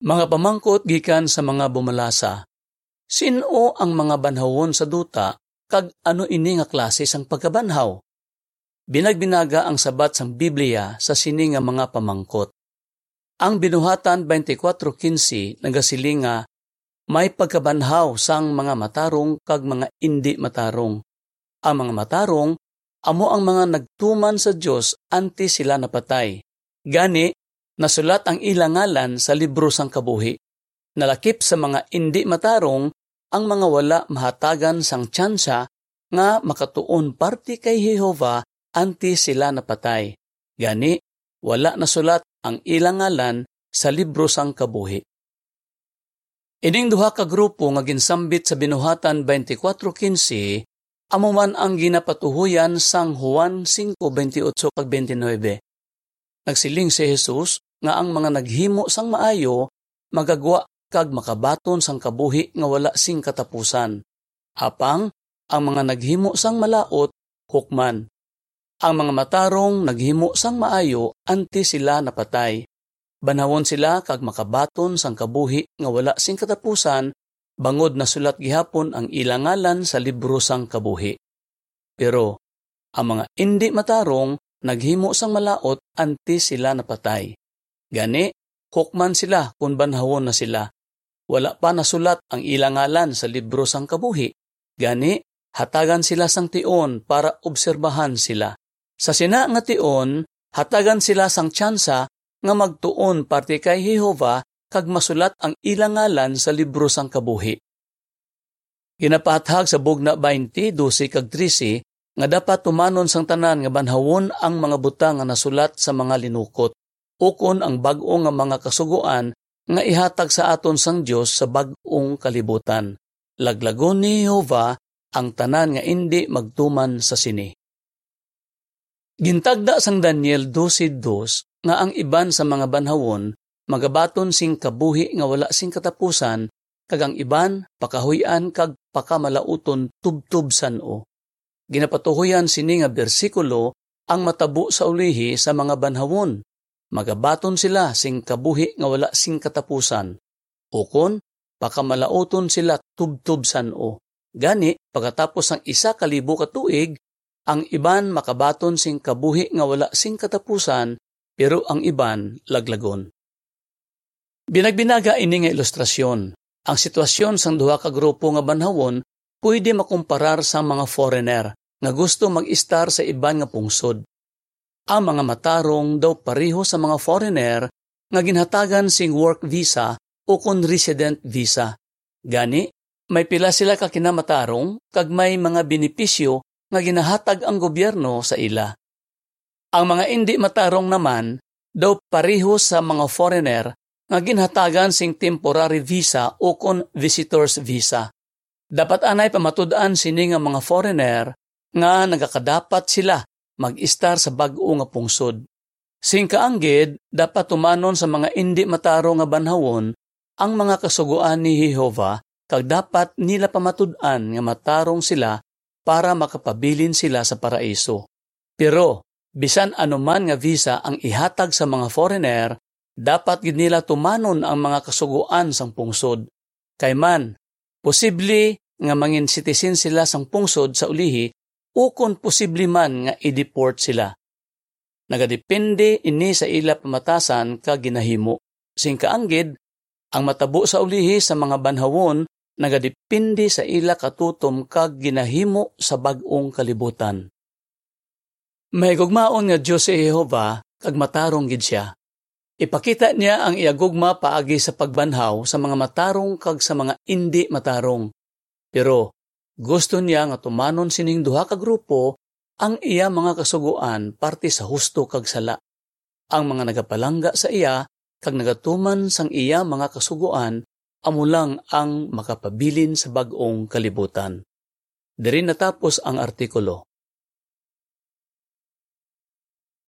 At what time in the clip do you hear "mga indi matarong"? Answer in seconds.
19.68-21.04, 31.56-32.92, 83.14-84.34, 189.94-190.90, 256.76-258.12